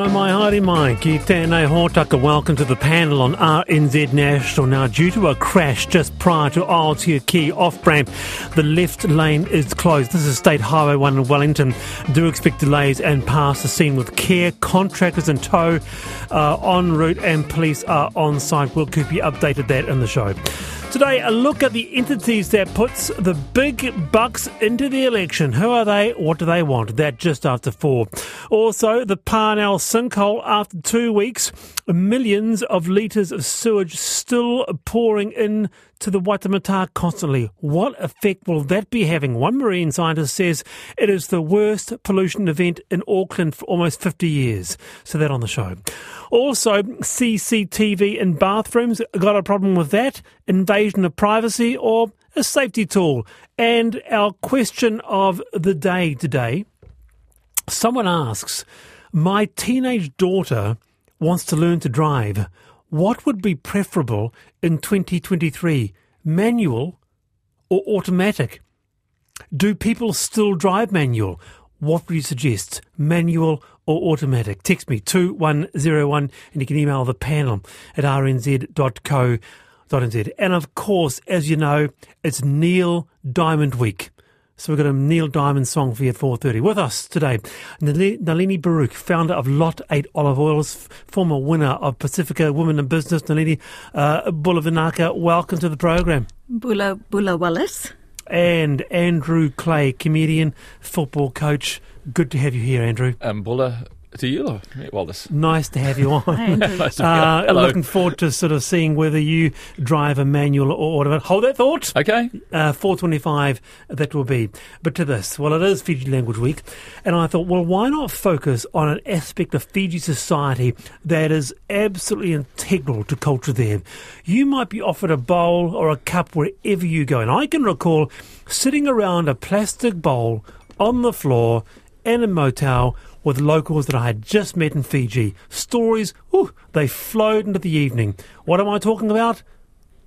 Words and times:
Nau 0.00 0.08
mai 0.08 0.30
haere 0.32 0.62
mai, 0.64 0.94
ki 0.96 1.18
tēnei 1.28 1.66
hōtaka. 1.68 2.18
Welcome 2.18 2.56
to 2.56 2.64
the 2.64 2.74
panel 2.74 3.20
on 3.20 3.34
RNZ 3.34 4.14
National. 4.14 4.66
Now, 4.66 4.86
due 4.86 5.10
to 5.10 5.26
a 5.28 5.34
crash 5.34 5.84
just 5.84 6.18
prior 6.18 6.48
to 6.50 6.62
Aotea 6.62 7.26
Quay 7.26 7.50
off-ramp, 7.50 8.08
the 8.54 8.62
left 8.62 9.04
lane 9.04 9.46
is 9.48 9.74
closed. 9.74 10.12
This 10.12 10.24
is 10.24 10.38
State 10.38 10.62
Highway 10.62 10.96
1 10.96 11.18
in 11.18 11.24
Wellington. 11.24 11.74
Do 12.14 12.28
expect 12.28 12.60
delays 12.60 12.98
and 12.98 13.26
pass 13.26 13.60
the 13.60 13.68
scene 13.68 13.94
with 13.94 14.16
care. 14.16 14.52
Contractors 14.60 15.28
in 15.28 15.36
tow 15.36 15.78
uh, 16.30 16.78
en 16.78 16.92
route 16.92 17.18
and 17.18 17.46
police 17.50 17.84
are 17.84 18.10
on 18.16 18.40
site. 18.40 18.74
We'll 18.74 18.86
keep 18.86 19.12
you 19.12 19.20
updated 19.20 19.68
that 19.68 19.84
in 19.86 20.00
the 20.00 20.06
show. 20.06 20.32
Today, 20.90 21.20
a 21.20 21.30
look 21.30 21.62
at 21.62 21.72
the 21.72 21.96
entities 21.96 22.50
that 22.50 22.74
puts 22.74 23.08
the 23.16 23.34
big 23.34 24.10
bucks 24.10 24.48
into 24.60 24.88
the 24.88 25.04
election. 25.04 25.52
Who 25.52 25.70
are 25.70 25.84
they? 25.84 26.10
What 26.10 26.40
do 26.40 26.44
they 26.44 26.64
want? 26.64 26.96
That 26.96 27.16
just 27.16 27.46
after 27.46 27.70
four. 27.70 28.08
Also, 28.50 29.04
the 29.04 29.16
Parnell 29.16 29.78
sinkhole 29.78 30.42
after 30.44 30.80
two 30.80 31.12
weeks, 31.12 31.52
millions 31.86 32.64
of 32.64 32.88
litres 32.88 33.30
of 33.30 33.44
sewage 33.44 33.94
still 33.94 34.66
pouring 34.84 35.30
in 35.30 35.70
to 36.00 36.10
the 36.10 36.20
Waitemata 36.20 36.92
constantly. 36.94 37.50
What 37.56 37.94
effect 38.02 38.48
will 38.48 38.62
that 38.64 38.90
be 38.90 39.04
having? 39.04 39.34
One 39.34 39.58
marine 39.58 39.92
scientist 39.92 40.34
says 40.34 40.64
it 40.98 41.08
is 41.08 41.28
the 41.28 41.40
worst 41.40 41.92
pollution 42.02 42.48
event 42.48 42.80
in 42.90 43.02
Auckland 43.06 43.54
for 43.54 43.64
almost 43.66 44.00
50 44.00 44.28
years. 44.28 44.76
So 45.04 45.18
that 45.18 45.30
on 45.30 45.40
the 45.40 45.46
show. 45.46 45.76
Also, 46.30 46.82
CCTV 46.82 48.18
in 48.18 48.34
bathrooms. 48.34 49.00
Got 49.18 49.36
a 49.36 49.42
problem 49.42 49.74
with 49.74 49.90
that? 49.90 50.22
Invasion 50.46 51.04
of 51.04 51.16
privacy 51.16 51.76
or 51.76 52.12
a 52.34 52.42
safety 52.42 52.86
tool? 52.86 53.26
And 53.58 54.02
our 54.10 54.32
question 54.32 55.00
of 55.02 55.42
the 55.52 55.74
day 55.74 56.14
today. 56.14 56.64
Someone 57.68 58.08
asks, 58.08 58.64
my 59.12 59.44
teenage 59.56 60.16
daughter 60.16 60.76
wants 61.20 61.44
to 61.44 61.56
learn 61.56 61.80
to 61.80 61.88
drive. 61.88 62.46
What 62.90 63.24
would 63.24 63.40
be 63.40 63.54
preferable 63.54 64.34
in 64.62 64.78
2023, 64.78 65.92
manual 66.24 66.98
or 67.68 67.82
automatic? 67.86 68.62
Do 69.56 69.76
people 69.76 70.12
still 70.12 70.56
drive 70.56 70.90
manual? 70.90 71.40
What 71.78 72.08
would 72.08 72.16
you 72.16 72.20
suggest, 72.20 72.82
manual 72.98 73.62
or 73.86 74.12
automatic? 74.12 74.64
Text 74.64 74.90
me 74.90 74.98
2101 74.98 76.30
and 76.52 76.60
you 76.60 76.66
can 76.66 76.76
email 76.76 77.04
the 77.04 77.14
panel 77.14 77.62
at 77.96 78.02
rnz.co.nz. 78.02 79.50
And 80.36 80.52
of 80.52 80.74
course, 80.74 81.20
as 81.28 81.48
you 81.48 81.56
know, 81.56 81.90
it's 82.24 82.42
Neil 82.42 83.08
Diamond 83.32 83.76
Week. 83.76 84.10
So 84.60 84.74
we've 84.74 84.76
got 84.76 84.90
a 84.90 84.92
Neil 84.92 85.26
Diamond 85.26 85.66
song 85.66 85.94
for 85.94 86.04
you 86.04 86.10
at 86.10 86.16
4.30. 86.16 86.60
With 86.60 86.76
us 86.76 87.08
today, 87.08 87.38
Nalini 87.80 88.58
Baruch, 88.58 88.92
founder 88.92 89.32
of 89.32 89.48
Lot 89.48 89.80
8 89.90 90.06
Olive 90.14 90.38
Oils, 90.38 90.86
former 91.06 91.38
winner 91.38 91.78
of 91.80 91.98
Pacifica 91.98 92.52
Women 92.52 92.78
in 92.78 92.86
Business. 92.86 93.22
Nalini 93.26 93.58
uh, 93.94 94.30
Bulavanaka, 94.30 95.16
welcome 95.16 95.58
to 95.60 95.70
the 95.70 95.78
program. 95.78 96.26
Bula, 96.50 96.96
Bula 96.96 97.38
Wallace. 97.38 97.94
And 98.26 98.82
Andrew 98.90 99.48
Clay, 99.48 99.92
comedian, 99.94 100.54
football 100.78 101.30
coach. 101.30 101.80
Good 102.12 102.30
to 102.32 102.36
have 102.36 102.54
you 102.54 102.60
here, 102.60 102.82
Andrew. 102.82 103.14
Um, 103.22 103.42
Bula, 103.42 103.86
to 104.18 104.26
you, 104.26 104.60
Wallace. 104.92 105.30
Nice 105.30 105.68
to 105.70 105.78
have 105.78 105.98
you 105.98 106.10
on. 106.12 106.24
nice 106.58 106.96
to 106.96 107.04
uh, 107.04 107.46
Hello. 107.46 107.66
Looking 107.66 107.82
forward 107.82 108.18
to 108.18 108.32
sort 108.32 108.52
of 108.52 108.62
seeing 108.64 108.96
whether 108.96 109.18
you 109.18 109.52
drive 109.80 110.18
a 110.18 110.24
manual 110.24 110.72
or 110.72 111.00
automatic. 111.00 111.24
Hold 111.26 111.44
that 111.44 111.56
thought. 111.56 111.96
Okay. 111.96 112.30
Uh, 112.52 112.72
425, 112.72 113.60
that 113.88 114.14
will 114.14 114.24
be. 114.24 114.50
But 114.82 114.94
to 114.96 115.04
this, 115.04 115.38
well, 115.38 115.52
it 115.52 115.62
is 115.62 115.80
Fiji 115.82 116.10
Language 116.10 116.38
Week. 116.38 116.62
And 117.04 117.14
I 117.14 117.28
thought, 117.28 117.46
well, 117.46 117.64
why 117.64 117.88
not 117.88 118.10
focus 118.10 118.66
on 118.74 118.88
an 118.88 119.00
aspect 119.06 119.54
of 119.54 119.62
Fiji 119.62 119.98
society 119.98 120.74
that 121.04 121.30
is 121.30 121.54
absolutely 121.68 122.32
integral 122.32 123.04
to 123.04 123.16
culture 123.16 123.52
there? 123.52 123.80
You 124.24 124.44
might 124.44 124.70
be 124.70 124.80
offered 124.80 125.10
a 125.10 125.16
bowl 125.16 125.74
or 125.76 125.90
a 125.90 125.96
cup 125.96 126.34
wherever 126.34 126.84
you 126.84 127.04
go. 127.04 127.20
And 127.20 127.30
I 127.30 127.46
can 127.46 127.62
recall 127.62 128.10
sitting 128.48 128.88
around 128.88 129.28
a 129.28 129.34
plastic 129.34 129.94
bowl 129.94 130.44
on 130.80 131.02
the 131.02 131.12
floor 131.12 131.62
in 132.04 132.22
a 132.22 132.26
motel 132.26 132.96
with 133.24 133.40
locals 133.40 133.86
that 133.86 133.94
I 133.94 134.06
had 134.06 134.22
just 134.22 134.56
met 134.56 134.74
in 134.74 134.82
Fiji. 134.82 135.34
Stories, 135.48 136.14
ooh, 136.34 136.52
they 136.72 136.86
flowed 136.86 137.46
into 137.46 137.58
the 137.58 137.70
evening. 137.70 138.16
What 138.44 138.60
am 138.60 138.68
I 138.68 138.78
talking 138.78 139.10
about? 139.10 139.42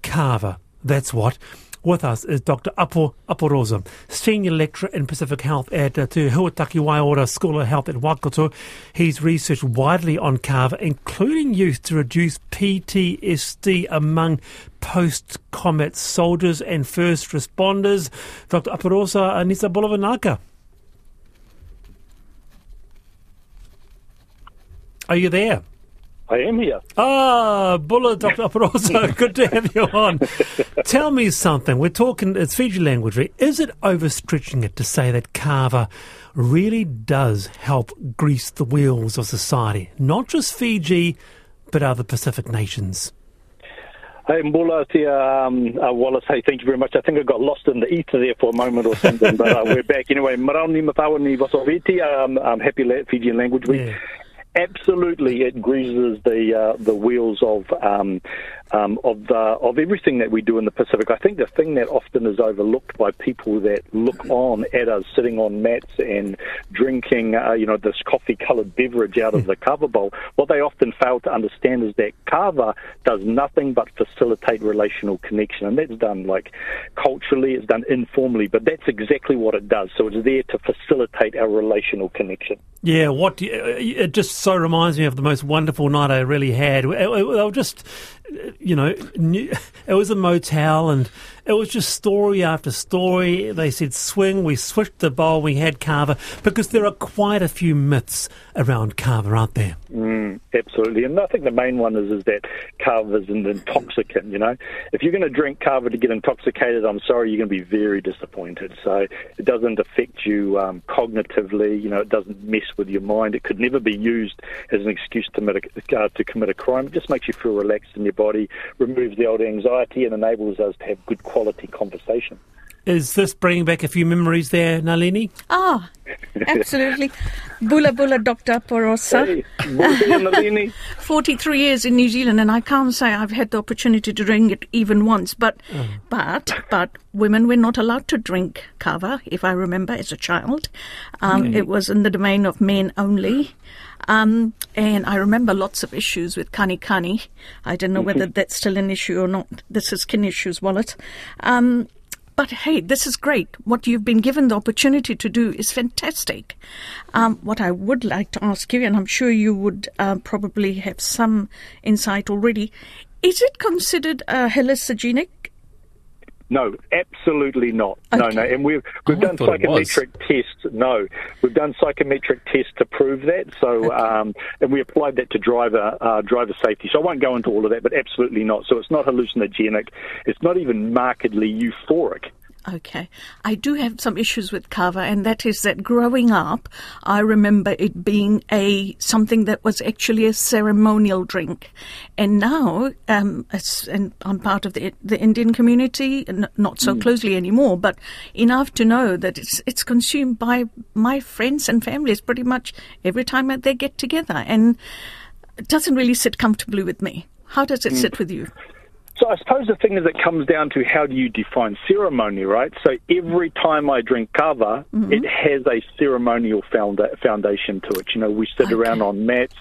Kava. 0.01 0.59
That's 0.83 1.13
what. 1.13 1.37
With 1.83 2.05
us 2.05 2.23
is 2.23 2.39
Dr. 2.39 2.71
Apo 2.77 3.13
Aporosa, 3.27 3.85
Senior 4.07 4.51
Lecturer 4.51 4.89
in 4.93 5.05
Pacific 5.05 5.41
Health 5.41 5.71
at 5.73 5.99
uh, 5.99 6.07
Te 6.07 6.29
Huataki 6.29 6.79
Waiora 6.79 7.27
School 7.27 7.59
of 7.59 7.67
Health 7.67 7.89
at 7.89 7.97
Waikato. 7.97 8.51
He's 8.93 9.21
researched 9.21 9.65
widely 9.65 10.17
on 10.17 10.37
kava, 10.37 10.81
including 10.81 11.53
use 11.53 11.79
to 11.79 11.95
reduce 11.95 12.39
PTSD 12.51 13.87
among 13.89 14.39
post-combat 14.79 15.97
soldiers 15.97 16.61
and 16.61 16.87
first 16.87 17.31
responders. 17.31 18.09
Dr. 18.47 18.71
Aporosa 18.71 19.33
Anissa 19.33 19.69
Bolavanaka. 19.69 20.39
Are 25.09 25.15
you 25.15 25.29
there? 25.29 25.61
I 26.29 26.37
am 26.37 26.57
here. 26.59 26.79
Ah, 26.97 27.77
Bulla 27.77 28.15
Dr. 28.15 28.43
Aporosa, 28.43 29.15
good 29.17 29.35
to 29.35 29.47
have 29.47 29.75
you 29.75 29.83
on. 29.83 30.19
Tell 30.85 31.11
me 31.11 31.29
something. 31.29 31.77
We're 31.77 31.89
talking, 31.89 32.35
it's 32.37 32.55
Fiji 32.55 32.79
language. 32.79 33.17
Right? 33.17 33.33
Is 33.37 33.59
it 33.59 33.69
overstretching 33.81 34.63
it 34.63 34.75
to 34.77 34.83
say 34.83 35.11
that 35.11 35.33
kava 35.33 35.89
really 36.33 36.85
does 36.85 37.47
help 37.47 37.91
grease 38.15 38.49
the 38.49 38.63
wheels 38.63 39.17
of 39.17 39.27
society? 39.27 39.91
Not 39.99 40.29
just 40.29 40.53
Fiji, 40.53 41.17
but 41.71 41.83
other 41.83 42.03
Pacific 42.03 42.47
nations? 42.47 43.11
Hey, 44.25 44.41
Mbula, 44.41 44.85
um, 45.45 45.77
uh, 45.77 45.91
Wallace, 45.91 46.23
hey, 46.29 46.41
thank 46.47 46.61
you 46.61 46.65
very 46.65 46.77
much. 46.77 46.95
I 46.95 47.01
think 47.01 47.19
I 47.19 47.23
got 47.23 47.41
lost 47.41 47.67
in 47.67 47.81
the 47.81 47.87
ether 47.87 48.19
there 48.19 48.35
for 48.39 48.51
a 48.51 48.55
moment 48.55 48.87
or 48.87 48.95
something, 48.95 49.35
but 49.35 49.49
uh, 49.49 49.63
we're 49.65 49.83
back. 49.83 50.05
Anyway, 50.09 50.37
Marauni 50.37 50.81
Matawani 50.81 51.37
Vasoviti, 51.37 52.01
um, 52.01 52.37
I'm 52.37 52.61
happy 52.61 52.85
Fijian 53.09 53.35
Language 53.35 53.67
Week. 53.67 53.87
Yeah 53.87 53.97
absolutely. 54.55 55.43
It 55.43 55.61
greases 55.61 56.19
the 56.23 56.53
uh, 56.53 56.77
the 56.77 56.95
wheels 56.95 57.41
of 57.41 57.65
um, 57.81 58.21
um, 58.73 58.99
of 59.03 59.27
the, 59.27 59.35
of 59.35 59.77
everything 59.77 60.17
that 60.17 60.31
we 60.31 60.41
do 60.41 60.57
in 60.57 60.65
the 60.65 60.71
Pacific. 60.71 61.11
I 61.11 61.17
think 61.17 61.37
the 61.37 61.45
thing 61.45 61.75
that 61.75 61.87
often 61.87 62.25
is 62.25 62.39
overlooked 62.39 62.97
by 62.97 63.11
people 63.11 63.59
that 63.61 63.81
look 63.93 64.25
on 64.29 64.65
at 64.73 64.89
us 64.89 65.03
sitting 65.15 65.37
on 65.37 65.61
mats 65.61 65.91
and 65.99 66.35
drinking, 66.71 67.35
uh, 67.35 67.53
you 67.53 67.67
know, 67.67 67.77
this 67.77 68.01
coffee-coloured 68.05 68.75
beverage 68.75 69.17
out 69.19 69.35
of 69.35 69.45
the 69.45 69.55
kava 69.55 69.87
bowl, 69.87 70.11
what 70.35 70.49
they 70.49 70.59
often 70.59 70.91
fail 70.91 71.19
to 71.21 71.31
understand 71.31 71.83
is 71.83 71.93
that 71.95 72.11
kava 72.25 72.73
does 73.05 73.23
nothing 73.23 73.73
but 73.73 73.89
facilitate 73.95 74.61
relational 74.61 75.19
connection, 75.19 75.67
and 75.67 75.77
that's 75.77 75.95
done 75.99 76.25
like 76.25 76.51
culturally, 76.95 77.53
it's 77.53 77.67
done 77.67 77.83
informally, 77.87 78.47
but 78.47 78.65
that's 78.65 78.87
exactly 78.87 79.35
what 79.35 79.53
it 79.53 79.69
does. 79.69 79.89
So 79.95 80.07
it's 80.07 80.23
there 80.25 80.43
to 80.43 80.57
facilitate 80.59 81.35
our 81.35 81.47
relational 81.47 82.09
connection. 82.09 82.57
Yeah, 82.81 83.09
what 83.09 83.39
you, 83.39 83.49
it 83.53 84.13
just 84.13 84.35
so 84.39 84.55
reminds 84.55 84.99
me 84.99 85.05
of 85.05 85.15
the 85.15 85.21
most 85.21 85.43
wonderful 85.43 85.89
night 85.89 86.11
I 86.11 86.19
really 86.19 86.51
had. 86.51 86.83
They 86.83 87.07
were 87.07 87.51
just 87.51 87.87
you 88.59 88.75
know, 88.75 88.87
it 89.15 89.93
was 89.93 90.09
a 90.09 90.15
motel 90.15 90.89
and 90.89 91.09
it 91.45 91.53
was 91.53 91.69
just 91.69 91.89
story 91.89 92.43
after 92.43 92.71
story. 92.71 93.51
They 93.51 93.71
said 93.71 93.93
swing, 93.93 94.43
we 94.43 94.55
switched 94.55 94.99
the 94.99 95.11
bowl, 95.11 95.41
we 95.41 95.55
had 95.55 95.79
kava, 95.79 96.17
because 96.41 96.69
there 96.69 96.85
are 96.85 96.91
quite 96.91 97.41
a 97.41 97.47
few 97.47 97.75
myths 97.75 98.29
around 98.55 98.95
kava, 98.95 99.35
aren't 99.35 99.55
there? 99.55 99.75
Mm, 99.93 100.39
absolutely. 100.53 101.03
And 101.03 101.19
I 101.19 101.27
think 101.27 101.43
the 101.43 101.51
main 101.51 101.77
one 101.77 101.95
is, 101.95 102.11
is 102.11 102.23
that 102.23 102.45
kava 102.79 103.17
is 103.17 103.29
an 103.29 103.45
intoxicant, 103.45 104.31
you 104.31 104.39
know. 104.39 104.55
If 104.93 105.03
you're 105.03 105.11
going 105.11 105.21
to 105.21 105.29
drink 105.29 105.59
kava 105.59 105.89
to 105.89 105.97
get 105.97 106.11
intoxicated, 106.11 106.85
I'm 106.85 107.01
sorry, 107.01 107.29
you're 107.29 107.45
going 107.45 107.49
to 107.49 107.65
be 107.65 107.77
very 107.77 108.01
disappointed. 108.01 108.73
So 108.83 109.07
it 109.37 109.45
doesn't 109.45 109.79
affect 109.79 110.25
you 110.25 110.59
um, 110.59 110.81
cognitively, 110.87 111.81
you 111.81 111.89
know, 111.89 111.99
it 111.99 112.09
doesn't 112.09 112.43
mess 112.43 112.63
with 112.77 112.89
your 112.89 113.01
mind. 113.01 113.35
It 113.35 113.43
could 113.43 113.59
never 113.59 113.79
be 113.79 113.95
used 113.95 114.41
as 114.71 114.81
an 114.81 114.89
excuse 114.89 115.27
to 115.33 115.43
a, 115.43 115.97
uh, 115.97 116.09
to 116.09 116.23
commit 116.23 116.49
a 116.49 116.53
crime. 116.53 116.87
It 116.87 116.93
just 116.93 117.09
makes 117.09 117.27
you 117.27 117.33
feel 117.33 117.53
relaxed 117.53 117.91
in 117.95 118.03
your 118.03 118.13
body, 118.13 118.49
removes 118.77 119.17
the 119.17 119.25
old 119.25 119.41
anxiety, 119.41 120.05
and 120.05 120.13
enables 120.13 120.59
us 120.59 120.75
to 120.79 120.85
have 120.85 121.05
good 121.05 121.21
conversation. 121.71 122.39
Is 122.85 123.13
this 123.13 123.33
bringing 123.33 123.63
back 123.63 123.81
a 123.83 123.87
few 123.87 124.05
memories 124.05 124.49
there, 124.49 124.81
Nalini? 124.81 125.31
Ah, 125.49 125.89
absolutely. 126.47 127.11
Bula 127.61 127.93
Bula 127.93 128.19
Dr. 128.19 128.59
Aporosa. 128.59 129.25
Hey, 129.25 130.17
Nalini. 130.17 130.73
43 130.99 131.59
years 131.59 131.85
in 131.85 131.95
New 131.95 132.09
Zealand, 132.09 132.41
and 132.41 132.51
I 132.51 132.59
can't 132.59 132.93
say 132.93 133.13
I've 133.13 133.31
had 133.31 133.51
the 133.51 133.57
opportunity 133.57 134.11
to 134.11 134.23
drink 134.25 134.51
it 134.51 134.65
even 134.73 135.05
once. 135.05 135.33
But, 135.33 135.61
oh. 135.73 135.87
but, 136.09 136.51
but 136.69 136.89
women 137.13 137.47
were 137.47 137.55
not 137.55 137.77
allowed 137.77 138.09
to 138.09 138.17
drink 138.17 138.65
kava, 138.79 139.21
if 139.25 139.45
I 139.45 139.51
remember, 139.51 139.93
as 139.93 140.11
a 140.11 140.17
child. 140.17 140.67
Um, 141.21 141.43
okay. 141.43 141.59
It 141.59 141.67
was 141.67 141.89
in 141.89 142.03
the 142.03 142.09
domain 142.09 142.45
of 142.45 142.59
men 142.59 142.91
only. 142.97 143.55
Um, 144.07 144.53
and 144.75 145.05
I 145.05 145.15
remember 145.15 145.53
lots 145.53 145.83
of 145.83 145.93
issues 145.93 146.35
with 146.35 146.51
kani 146.51 146.79
kani. 146.79 147.27
I 147.65 147.75
don't 147.75 147.93
know 147.93 147.99
mm-hmm. 147.99 148.07
whether 148.07 148.25
that's 148.25 148.55
still 148.55 148.77
an 148.77 148.89
issue 148.89 149.19
or 149.21 149.27
not. 149.27 149.63
This 149.69 149.93
is 149.93 150.01
skin 150.01 150.23
issues 150.23 150.61
Wallace. 150.61 150.95
Um, 151.41 151.87
but 152.35 152.49
hey, 152.49 152.81
this 152.81 153.05
is 153.05 153.15
great. 153.15 153.49
What 153.63 153.85
you've 153.85 154.05
been 154.05 154.21
given 154.21 154.47
the 154.47 154.55
opportunity 154.55 155.15
to 155.15 155.29
do 155.29 155.51
is 155.51 155.71
fantastic. 155.71 156.57
Um, 157.13 157.37
what 157.43 157.61
I 157.61 157.69
would 157.69 158.03
like 158.03 158.31
to 158.31 158.43
ask 158.43 158.73
you, 158.73 158.83
and 158.83 158.95
I'm 158.95 159.05
sure 159.05 159.29
you 159.29 159.53
would 159.53 159.87
uh, 159.99 160.15
probably 160.23 160.73
have 160.75 160.99
some 160.99 161.49
insight 161.83 162.29
already, 162.31 162.71
is 163.21 163.41
it 163.41 163.59
considered 163.59 164.23
a 164.27 164.49
hallucinogenic? 164.49 165.29
No, 166.53 166.75
absolutely 166.91 167.71
not. 167.71 167.97
Okay. 168.13 168.21
No, 168.21 168.29
no. 168.29 168.43
And 168.43 168.63
we've 168.63 168.83
we've 169.07 169.17
oh, 169.17 169.21
done 169.21 169.37
psychometric 169.39 170.13
tests. 170.19 170.67
No, 170.71 171.07
we've 171.41 171.53
done 171.55 171.73
psychometric 171.79 172.45
tests 172.45 172.71
to 172.77 172.85
prove 172.85 173.23
that. 173.23 173.45
So, 173.59 173.85
okay. 173.85 173.95
um, 173.95 174.35
and 174.61 174.71
we 174.71 174.79
applied 174.79 175.15
that 175.15 175.31
to 175.31 175.39
driver 175.39 175.97
uh, 175.99 176.21
driver 176.21 176.53
safety. 176.63 176.91
So 176.93 176.99
I 176.99 177.01
won't 177.03 177.21
go 177.21 177.35
into 177.35 177.49
all 177.49 177.65
of 177.65 177.71
that, 177.71 177.81
but 177.81 177.91
absolutely 177.91 178.43
not. 178.43 178.65
So 178.67 178.77
it's 178.77 178.91
not 178.91 179.07
hallucinogenic. 179.07 179.89
It's 180.27 180.43
not 180.43 180.57
even 180.57 180.93
markedly 180.93 181.51
euphoric. 181.51 182.25
Okay. 182.71 183.09
I 183.43 183.55
do 183.55 183.73
have 183.73 183.99
some 183.99 184.17
issues 184.17 184.53
with 184.53 184.69
kava, 184.69 185.01
and 185.01 185.25
that 185.25 185.45
is 185.45 185.63
that 185.63 185.83
growing 185.83 186.31
up, 186.31 186.69
I 187.03 187.19
remember 187.19 187.75
it 187.77 188.05
being 188.05 188.41
a 188.51 188.95
something 188.99 189.45
that 189.45 189.63
was 189.65 189.81
actually 189.81 190.25
a 190.25 190.33
ceremonial 190.33 191.25
drink, 191.25 191.71
and 192.17 192.39
now, 192.39 192.91
um, 193.09 193.45
and 193.89 194.13
I'm 194.21 194.39
part 194.39 194.65
of 194.65 194.73
the 194.73 194.93
the 195.03 195.19
Indian 195.19 195.51
community, 195.51 196.25
not 196.55 196.79
so 196.79 196.95
mm. 196.95 197.01
closely 197.01 197.35
anymore, 197.35 197.77
but 197.77 197.99
enough 198.33 198.73
to 198.75 198.85
know 198.85 199.17
that 199.17 199.37
it's 199.37 199.61
it's 199.65 199.83
consumed 199.83 200.39
by 200.39 200.63
my 200.93 201.19
friends 201.19 201.67
and 201.67 201.83
families 201.83 202.21
pretty 202.21 202.43
much 202.43 202.73
every 203.03 203.25
time 203.25 203.47
that 203.47 203.63
they 203.63 203.73
get 203.73 203.97
together, 203.97 204.45
and 204.47 204.77
it 205.57 205.67
doesn't 205.67 205.95
really 205.95 206.13
sit 206.13 206.37
comfortably 206.37 206.83
with 206.83 207.01
me. 207.01 207.27
How 207.43 207.65
does 207.65 207.85
it 207.85 207.93
mm. 207.93 207.97
sit 207.97 208.19
with 208.19 208.31
you? 208.31 208.49
So 209.23 209.29
I 209.29 209.37
suppose 209.37 209.67
the 209.67 209.75
thing 209.75 209.95
is 209.95 210.05
it 210.05 210.21
comes 210.21 210.47
down 210.47 210.69
to 210.71 210.83
how 210.83 211.05
do 211.05 211.15
you 211.15 211.29
define 211.29 211.77
ceremony, 211.87 212.43
right? 212.43 212.73
So 212.85 212.97
every 213.09 213.51
time 213.51 213.89
I 213.89 214.01
drink 214.01 214.33
kava, 214.33 214.83
mm-hmm. 214.93 215.13
it 215.13 215.23
has 215.25 215.65
a 215.65 215.81
ceremonial 215.97 216.61
founda- 216.63 217.17
foundation 217.19 217.79
to 217.89 217.99
it. 218.01 218.07
You 218.13 218.19
know, 218.19 218.29
we 218.29 218.49
sit 218.57 218.65
okay. 218.65 218.75
around 218.75 219.01
on 219.01 219.25
mats, 219.25 219.55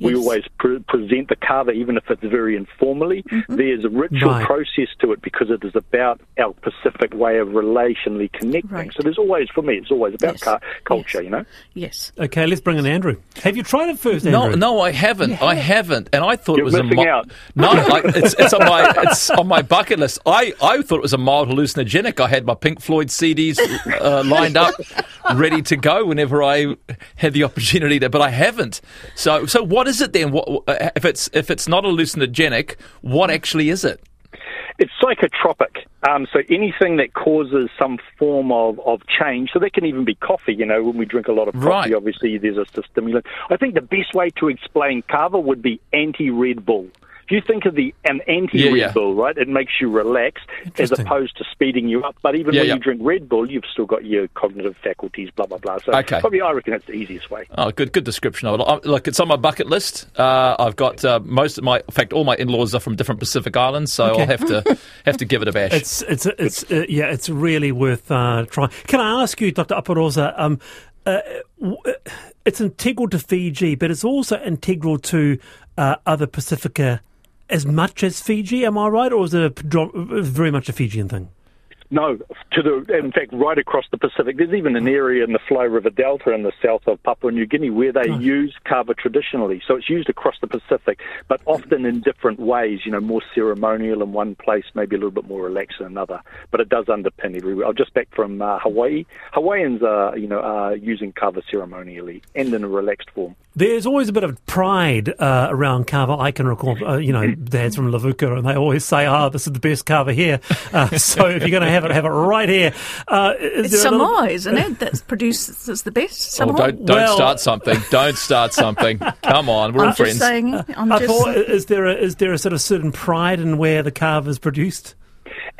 we 0.00 0.14
always 0.14 0.44
pre- 0.58 0.78
present 0.80 1.28
the 1.28 1.36
kava, 1.36 1.72
even 1.72 1.96
if 1.96 2.04
it's 2.10 2.22
very 2.22 2.56
informally. 2.56 3.22
Mm-hmm. 3.24 3.56
There's 3.56 3.84
a 3.84 3.88
ritual 3.88 4.30
right. 4.30 4.46
process 4.46 4.88
to 5.00 5.12
it 5.12 5.22
because 5.22 5.50
it 5.50 5.64
is 5.64 5.74
about 5.74 6.20
our 6.38 6.54
Pacific 6.54 7.14
way 7.14 7.38
of 7.38 7.48
relationally 7.48 8.32
connecting. 8.32 8.70
Right. 8.70 8.92
So 8.92 9.02
there's 9.02 9.18
always, 9.18 9.48
for 9.54 9.62
me, 9.62 9.74
it's 9.74 9.90
always 9.90 10.14
about 10.14 10.34
yes. 10.34 10.42
ca- 10.42 10.60
culture, 10.84 11.18
yes. 11.18 11.24
you 11.24 11.30
know? 11.30 11.44
Yes. 11.74 12.12
Okay, 12.18 12.46
let's 12.46 12.60
bring 12.60 12.78
in 12.78 12.86
Andrew. 12.86 13.16
Have 13.42 13.56
you 13.56 13.62
tried 13.62 13.88
it 13.88 13.98
first, 13.98 14.26
Andrew? 14.26 14.56
No, 14.56 14.74
no, 14.74 14.80
I 14.80 14.92
haven't. 14.92 15.32
Have. 15.32 15.48
I 15.48 15.54
haven't. 15.54 16.10
And 16.12 16.24
I 16.24 16.36
thought 16.36 16.58
You're 16.58 16.62
it 16.68 16.72
was 16.72 16.74
missing 16.74 16.92
a. 16.92 17.04
Mo- 17.04 17.08
out. 17.08 17.30
No, 17.56 17.68
I, 17.70 18.02
it's, 18.04 18.34
it's, 18.38 18.52
on 18.52 18.60
my, 18.60 18.94
it's 18.98 19.30
on 19.30 19.48
my 19.48 19.62
bucket 19.62 19.98
list. 19.98 20.20
I, 20.24 20.54
I 20.62 20.82
thought 20.82 20.98
it 20.98 21.02
was 21.02 21.12
a 21.12 21.18
mild 21.18 21.48
hallucinogenic. 21.48 22.20
I 22.20 22.28
had 22.28 22.46
my 22.46 22.54
Pink 22.54 22.80
Floyd 22.80 23.08
CDs 23.08 23.58
uh, 24.00 24.22
lined 24.24 24.56
up, 24.56 24.74
ready 25.34 25.62
to 25.62 25.76
go 25.76 26.04
whenever 26.06 26.42
I 26.42 26.76
had 27.16 27.32
the 27.32 27.44
opportunity 27.44 27.98
to, 27.98 28.08
but 28.08 28.20
I 28.20 28.30
haven't. 28.30 28.80
So, 29.16 29.46
so 29.46 29.62
what 29.62 29.87
is 29.88 30.00
it 30.00 30.12
then? 30.12 30.30
What, 30.32 30.46
if 30.96 31.04
it's 31.04 31.28
if 31.32 31.50
it's 31.50 31.68
not 31.68 31.84
hallucinogenic, 31.84 32.76
what 33.00 33.30
actually 33.30 33.70
is 33.70 33.84
it? 33.84 34.02
It's 34.78 34.92
psychotropic. 35.02 35.86
Um, 36.08 36.28
so 36.32 36.40
anything 36.48 36.98
that 36.98 37.12
causes 37.14 37.68
some 37.76 37.98
form 38.16 38.52
of, 38.52 38.78
of 38.86 39.02
change, 39.08 39.50
so 39.52 39.58
that 39.58 39.72
can 39.72 39.84
even 39.84 40.04
be 40.04 40.14
coffee, 40.14 40.54
you 40.54 40.64
know, 40.64 40.84
when 40.84 40.96
we 40.96 41.04
drink 41.04 41.26
a 41.26 41.32
lot 41.32 41.48
of 41.48 41.54
coffee, 41.54 41.66
right. 41.66 41.94
obviously 41.94 42.38
there's 42.38 42.56
a, 42.56 42.80
a 42.80 42.82
stimulant. 42.88 43.26
I 43.50 43.56
think 43.56 43.74
the 43.74 43.80
best 43.80 44.14
way 44.14 44.30
to 44.38 44.48
explain 44.48 45.02
kava 45.10 45.40
would 45.40 45.62
be 45.62 45.80
anti-Red 45.92 46.64
Bull. 46.64 46.86
If 47.28 47.32
you 47.32 47.42
think 47.42 47.66
of 47.66 47.74
the 47.74 47.94
an 48.06 48.22
anti 48.26 48.64
Red 48.64 48.76
yeah, 48.78 48.92
Bull, 48.92 49.14
right, 49.14 49.36
it 49.36 49.48
makes 49.48 49.72
you 49.82 49.90
relax 49.90 50.40
as 50.78 50.92
opposed 50.92 51.36
to 51.36 51.44
speeding 51.52 51.86
you 51.86 52.02
up. 52.02 52.16
But 52.22 52.36
even 52.36 52.54
yeah, 52.54 52.62
when 52.62 52.68
you 52.70 52.78
drink 52.78 53.02
Red 53.04 53.28
Bull, 53.28 53.50
you've 53.50 53.66
still 53.70 53.84
got 53.84 54.06
your 54.06 54.28
cognitive 54.28 54.78
faculties, 54.78 55.28
blah 55.36 55.44
blah 55.44 55.58
blah. 55.58 55.76
So 55.84 55.92
okay. 55.92 56.20
probably 56.20 56.40
I 56.40 56.52
reckon 56.52 56.70
that's 56.72 56.86
the 56.86 56.94
easiest 56.94 57.30
way. 57.30 57.46
Oh, 57.58 57.70
good 57.70 57.92
good 57.92 58.04
description 58.04 58.48
of 58.48 58.58
it. 58.58 58.86
Look, 58.86 59.06
it's 59.06 59.20
on 59.20 59.28
my 59.28 59.36
bucket 59.36 59.66
list. 59.66 60.06
Uh, 60.18 60.56
I've 60.58 60.76
got 60.76 61.04
uh, 61.04 61.20
most 61.22 61.58
of 61.58 61.64
my, 61.64 61.80
in 61.80 61.92
fact, 61.92 62.14
all 62.14 62.24
my 62.24 62.34
in-laws 62.34 62.74
are 62.74 62.80
from 62.80 62.96
different 62.96 63.20
Pacific 63.20 63.54
islands, 63.58 63.92
so 63.92 64.06
okay. 64.12 64.22
I'll 64.22 64.28
have 64.28 64.46
to 64.46 64.78
have 65.04 65.18
to 65.18 65.26
give 65.26 65.42
it 65.42 65.48
a 65.48 65.52
bash. 65.52 65.74
It's 65.74 66.00
it's 66.00 66.24
it's 66.24 66.72
uh, 66.72 66.86
yeah, 66.88 67.12
it's 67.12 67.28
really 67.28 67.72
worth 67.72 68.10
uh, 68.10 68.46
trying. 68.48 68.70
Can 68.86 69.00
I 69.00 69.20
ask 69.22 69.38
you, 69.38 69.52
Dr. 69.52 69.74
Aporosa? 69.74 70.32
Um, 70.38 70.60
uh, 71.04 71.20
it's 72.46 72.62
integral 72.62 73.10
to 73.10 73.18
Fiji, 73.18 73.74
but 73.74 73.90
it's 73.90 74.02
also 74.04 74.40
integral 74.42 74.98
to 75.00 75.38
uh, 75.76 75.96
other 76.06 76.26
Pacifica 76.26 77.02
as 77.50 77.66
much 77.66 78.02
as 78.02 78.20
Fiji, 78.20 78.64
am 78.64 78.76
I 78.78 78.88
right, 78.88 79.12
or 79.12 79.24
is 79.24 79.34
it 79.34 79.42
a, 79.42 80.22
very 80.22 80.50
much 80.50 80.68
a 80.68 80.72
Fijian 80.72 81.08
thing? 81.08 81.28
No, 81.90 82.18
to 82.52 82.62
the 82.62 82.98
in 82.98 83.12
fact 83.12 83.32
right 83.32 83.56
across 83.56 83.86
the 83.90 83.96
Pacific. 83.96 84.36
There's 84.36 84.52
even 84.52 84.76
an 84.76 84.86
area 84.86 85.24
in 85.24 85.32
the 85.32 85.38
Fly 85.48 85.64
River 85.64 85.88
Delta 85.88 86.34
in 86.34 86.42
the 86.42 86.52
south 86.62 86.82
of 86.86 87.02
Papua 87.02 87.32
New 87.32 87.46
Guinea 87.46 87.70
where 87.70 87.92
they 87.92 88.10
oh. 88.10 88.18
use 88.18 88.54
kava 88.64 88.92
traditionally. 88.92 89.62
So 89.66 89.74
it's 89.74 89.88
used 89.88 90.10
across 90.10 90.34
the 90.42 90.46
Pacific, 90.46 91.00
but 91.28 91.40
often 91.46 91.86
in 91.86 92.00
different 92.00 92.40
ways. 92.40 92.80
You 92.84 92.92
know, 92.92 93.00
more 93.00 93.22
ceremonial 93.34 94.02
in 94.02 94.12
one 94.12 94.34
place, 94.34 94.64
maybe 94.74 94.96
a 94.96 94.98
little 94.98 95.10
bit 95.10 95.26
more 95.26 95.42
relaxed 95.42 95.80
in 95.80 95.86
another. 95.86 96.20
But 96.50 96.60
it 96.60 96.68
does 96.68 96.86
underpin 96.86 97.34
everywhere. 97.36 97.66
I'm 97.66 97.76
just 97.76 97.94
back 97.94 98.08
from 98.14 98.42
uh, 98.42 98.58
Hawaii. 98.58 99.06
Hawaiians 99.32 99.82
are 99.82 100.16
you 100.18 100.26
know 100.26 100.40
are 100.40 100.76
using 100.76 101.12
kava 101.12 101.40
ceremonially 101.50 102.22
and 102.34 102.52
in 102.52 102.64
a 102.64 102.68
relaxed 102.68 103.10
form. 103.12 103.34
There's 103.58 103.86
always 103.86 104.08
a 104.08 104.12
bit 104.12 104.24
of 104.24 104.44
pride 104.44 105.08
uh, 105.18 105.48
around 105.50 105.86
kava. 105.86 106.16
I 106.18 106.32
can 106.32 106.46
recall, 106.46 106.76
uh, 106.84 106.96
you 106.98 107.12
know, 107.12 107.34
dads 107.34 107.76
from 107.76 107.90
Levuka, 107.90 108.36
and 108.36 108.46
they 108.46 108.56
always 108.56 108.84
say, 108.84 109.06
"Oh, 109.06 109.30
this 109.30 109.46
is 109.46 109.52
the 109.52 109.60
best 109.60 109.86
kava 109.86 110.12
here." 110.12 110.40
Uh, 110.72 110.88
so 110.98 111.26
if 111.26 111.42
you're 111.42 111.50
going 111.50 111.62
to 111.62 111.70
have 111.70 111.78
have 111.82 111.90
it, 111.90 111.94
have 111.94 112.04
it 112.04 112.08
right 112.08 112.48
here. 112.48 112.72
Uh, 113.06 113.34
it's 113.38 113.80
Samoa, 113.80 114.22
little... 114.22 114.24
isn't 114.24 114.56
it? 114.56 114.78
That's 114.78 115.00
produces 115.02 115.82
the 115.82 115.90
best. 115.90 116.32
Samoa. 116.32 116.54
Oh, 116.54 116.56
don't 116.56 116.86
don't 116.86 116.96
well, 116.96 117.16
start 117.16 117.40
something. 117.40 117.78
Don't 117.90 118.16
start 118.16 118.52
something. 118.52 118.98
Come 118.98 119.48
on, 119.48 119.72
we're 119.72 119.82
I'm 119.82 119.88
all 119.88 119.94
friends. 119.94 120.18
Saying, 120.18 120.54
I'm 120.76 120.92
I 120.92 121.06
thought, 121.06 121.36
is 121.36 121.66
there 121.66 121.86
a, 121.86 121.94
is 121.94 122.16
there 122.16 122.32
a 122.32 122.38
sort 122.38 122.52
of 122.52 122.60
certain 122.60 122.92
pride 122.92 123.40
in 123.40 123.58
where 123.58 123.82
the 123.82 123.92
kava 123.92 124.30
is 124.30 124.38
produced? 124.38 124.94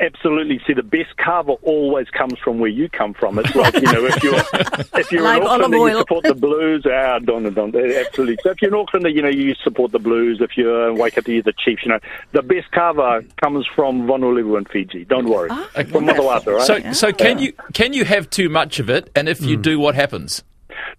Absolutely. 0.01 0.61
See, 0.65 0.73
the 0.73 0.83
best 0.83 1.17
kava 1.17 1.53
always 1.63 2.09
comes 2.09 2.39
from 2.39 2.59
where 2.59 2.69
you 2.69 2.87
come 2.87 3.13
from. 3.13 3.37
It's 3.37 3.53
like 3.53 3.73
you 3.73 3.81
know, 3.81 4.05
if 4.05 4.23
you're 4.23 4.99
if 4.99 5.11
you're 5.11 5.21
like 5.21 5.41
in 5.41 5.47
Auckland, 5.47 5.73
you 5.73 5.97
support 5.99 6.23
the 6.23 6.35
Blues. 6.35 6.85
Ah, 6.85 7.19
don't, 7.19 7.53
don't, 7.53 7.75
absolutely. 7.75 8.37
So 8.41 8.51
if 8.51 8.61
you're 8.61 8.69
in 8.69 8.79
Auckland, 8.79 9.13
you 9.13 9.21
know, 9.21 9.29
you 9.29 9.55
support 9.55 9.91
the 9.91 9.99
Blues. 9.99 10.39
If 10.39 10.55
you're 10.55 10.89
in 10.89 10.97
Waikato, 10.97 11.41
the 11.41 11.53
Chiefs. 11.53 11.83
You 11.83 11.91
know, 11.91 11.99
the 12.31 12.41
best 12.41 12.71
kava 12.71 13.23
comes 13.41 13.67
from 13.75 14.07
Honolulu 14.07 14.55
and 14.55 14.69
Fiji. 14.69 15.03
Don't 15.03 15.27
worry, 15.27 15.49
ah, 15.51 15.67
from 15.73 16.05
Motawata, 16.05 16.55
right? 16.57 16.67
So, 16.67 16.77
yeah. 16.77 16.91
so 16.93 17.11
can 17.11 17.39
you 17.39 17.53
can 17.73 17.91
you 17.91 18.05
have 18.05 18.29
too 18.29 18.47
much 18.47 18.79
of 18.79 18.89
it? 18.89 19.09
And 19.15 19.27
if 19.27 19.41
you 19.41 19.57
mm. 19.57 19.61
do, 19.61 19.79
what 19.79 19.95
happens? 19.95 20.43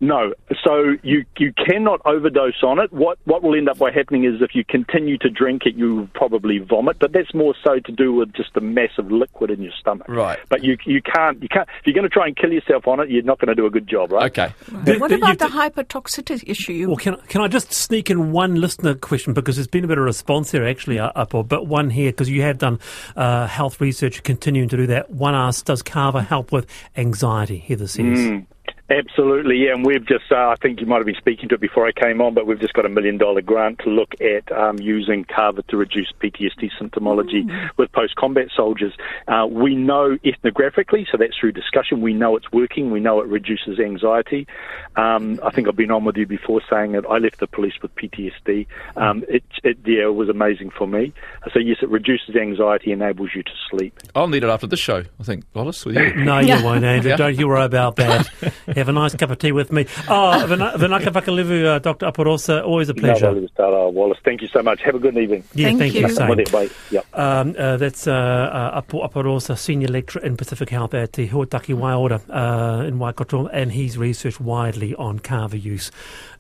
No. 0.01 0.33
So 0.65 0.97
you 1.03 1.25
you 1.39 1.53
cannot 1.53 2.01
overdose 2.07 2.63
on 2.63 2.79
it. 2.79 2.91
What 2.93 3.19
what 3.25 3.43
will 3.43 3.55
end 3.55 3.69
up 3.69 3.79
by 3.79 3.91
happening 3.91 4.25
is 4.25 4.41
if 4.41 4.55
you 4.55 4.65
continue 4.65 5.19
to 5.19 5.29
drink 5.29 5.63
it, 5.67 5.75
you 5.75 5.95
will 5.95 6.09
probably 6.15 6.59
vomit. 6.59 6.99
But 6.99 7.13
that's 7.13 7.35
more 7.35 7.55
so 7.63 7.79
to 7.81 7.93
do 7.93 8.15
with 8.15 8.33
just 8.33 8.55
the 8.55 8.63
massive 8.63 9.11
liquid 9.11 9.51
in 9.51 9.63
your 9.63 9.73
stomach. 9.79 10.09
Right. 10.09 10.39
But 10.49 10.65
you 10.65 10.79
you 10.87 11.03
can't 11.03 11.43
you 11.43 11.49
can't 11.49 11.69
if 11.81 11.87
you're 11.87 11.95
going 11.95 12.09
to 12.09 12.09
try 12.09 12.27
and 12.27 12.37
kill 12.37 12.51
yourself 12.51 12.89
on 12.89 13.01
it, 13.01 13.11
you're 13.11 13.23
not 13.23 13.39
going 13.41 13.49
to 13.49 13.55
do 13.55 13.67
a 13.67 13.71
good 13.71 13.87
job, 13.87 14.11
right? 14.13 14.31
Okay. 14.31 14.55
Right. 14.73 15.01
What 15.01 15.13
about 15.13 15.39
the 15.39 15.47
hypertoxicity 15.47 16.49
issue? 16.49 16.87
Well, 16.89 16.97
can 16.97 17.17
can 17.29 17.43
I 17.43 17.49
just 17.49 17.73
sneak 17.73 18.09
in 18.09 18.33
one 18.33 18.55
listener 18.55 18.95
question 18.95 19.35
because 19.35 19.57
there's 19.57 19.67
been 19.67 19.85
a 19.85 19.89
bit 19.89 19.99
of 19.99 20.05
response 20.05 20.51
here 20.51 20.65
actually, 20.65 20.99
uh, 20.99 21.13
Apo 21.15 21.43
but 21.43 21.67
one 21.67 21.91
here 21.91 22.11
because 22.11 22.31
you 22.31 22.41
have 22.43 22.57
done 22.57 22.79
uh, 23.17 23.47
health 23.47 23.81
research, 23.83 24.23
continuing 24.23 24.69
to 24.71 24.79
do 24.79 24.87
that. 24.87 25.11
One 25.11 25.35
asks, 25.35 25.63
does 25.63 25.83
Kava 25.83 26.23
help 26.23 26.53
with 26.53 26.67
anxiety? 26.97 27.59
Heather 27.59 27.87
says. 27.87 28.19
Mm. 28.19 28.47
Absolutely, 28.91 29.57
yeah. 29.57 29.75
And 29.75 29.87
we've 29.87 30.05
just, 30.05 30.33
uh, 30.33 30.49
I 30.49 30.57
think 30.61 30.81
you 30.81 30.87
might 30.87 30.97
have 30.97 31.07
been 31.07 31.15
speaking 31.15 31.49
to 31.51 31.55
it 31.55 31.61
before 31.61 31.87
I 31.87 31.93
came 31.93 32.21
on, 32.21 32.35
but 32.35 32.47
we've 32.47 32.59
just 32.59 32.73
got 32.73 32.85
a 32.85 32.89
million 32.89 33.19
dollar 33.19 33.41
grant 33.41 33.79
to 33.85 33.89
look 33.89 34.15
at 34.21 34.51
um, 34.51 34.81
using 34.81 35.25
Kava 35.25 35.63
to 35.69 35.77
reduce 35.77 36.13
PTSD 36.21 36.71
symptomology 36.81 37.45
mm. 37.45 37.71
with 37.77 37.93
post 37.93 38.17
combat 38.17 38.49
soldiers. 38.55 38.93
Uh, 39.29 39.47
we 39.49 39.77
know 39.77 40.17
ethnographically, 40.25 41.07
so 41.11 41.17
that's 41.17 41.39
through 41.39 41.53
discussion, 41.53 42.01
we 42.01 42.13
know 42.13 42.37
it's 42.37 42.51
working, 42.51 42.91
we 42.91 42.99
know 42.99 43.21
it 43.21 43.29
reduces 43.29 43.79
anxiety. 43.79 44.49
Um, 44.97 45.39
I 45.45 45.51
think 45.51 45.69
I've 45.69 45.77
been 45.77 45.93
on 45.93 46.05
with 46.05 46.17
you 46.17 46.27
before 46.27 46.61
saying 46.69 46.93
that 46.93 47.07
I 47.07 47.19
left 47.19 47.39
the 47.39 47.47
police 47.47 47.75
with 47.81 47.95
PTSD. 47.95 48.67
Um, 48.97 49.25
it, 49.29 49.45
it, 49.63 49.79
yeah, 49.85 50.07
it 50.07 50.15
was 50.17 50.29
amazing 50.29 50.71
for 50.77 50.89
me. 50.89 51.13
So, 51.53 51.61
yes, 51.61 51.79
it 51.81 51.91
reduces 51.91 52.35
anxiety, 52.35 52.91
enables 52.91 53.31
you 53.37 53.45
to 53.45 53.53
sleep. 53.71 53.97
I'll 54.17 54.27
need 54.27 54.43
it 54.43 54.51
after 54.51 54.67
this 54.67 54.81
show, 54.81 55.05
I 55.21 55.23
think, 55.23 55.45
Wallace, 55.55 55.87
with 55.87 55.97
you. 55.97 56.15
no, 56.25 56.41
you 56.41 56.63
won't, 56.65 56.85
Andrew. 56.85 57.17
Don't 57.17 57.39
you 57.39 57.47
worry 57.47 57.65
about 57.65 57.95
that. 57.97 58.29
have 58.81 58.89
a 58.89 58.93
nice 58.93 59.15
cup 59.15 59.31
of 59.31 59.39
tea 59.39 59.53
with 59.53 59.71
me. 59.73 59.87
Oh, 60.09 60.45
Vana- 60.47 60.73
Vanaka 60.77 61.11
Vakalivu, 61.13 61.65
uh, 61.67 61.79
Dr. 61.79 62.07
Aporosa, 62.07 62.65
always 62.65 62.89
a 62.89 62.95
pleasure. 62.95 63.33
No, 63.33 63.47
Tara 63.57 63.89
Wallace. 63.89 64.19
Thank 64.25 64.43
you 64.43 64.49
so 64.49 64.63
much. 64.63 64.83
Have 64.83 64.95
a 64.97 64.99
good 64.99 65.17
evening. 65.17 65.45
yeah, 65.55 65.69
Thank 65.69 65.79
thank 65.81 65.95
you. 65.95 66.01
you. 66.01 66.09
Same. 66.09 66.71
Yep. 66.91 67.07
Um, 67.15 67.55
uh, 67.59 67.77
that's 67.77 68.07
uh, 68.07 68.13
uh, 68.13 68.83
Apo 68.83 69.39
Senior 69.39 69.89
Lecturer 69.89 70.23
in 70.23 70.37
Pacific 70.37 70.71
Health 70.71 70.95
at 70.95 71.13
Te 71.13 71.29
Huataki 71.29 71.75
Waiora 71.75 72.21
uh, 72.31 72.85
in 72.85 72.99
Waikato, 72.99 73.47
and 73.49 73.73
he's 73.73 73.97
researched 73.97 74.41
widely 74.41 74.95
on 74.97 75.19
kava 75.19 75.59
use 75.59 75.91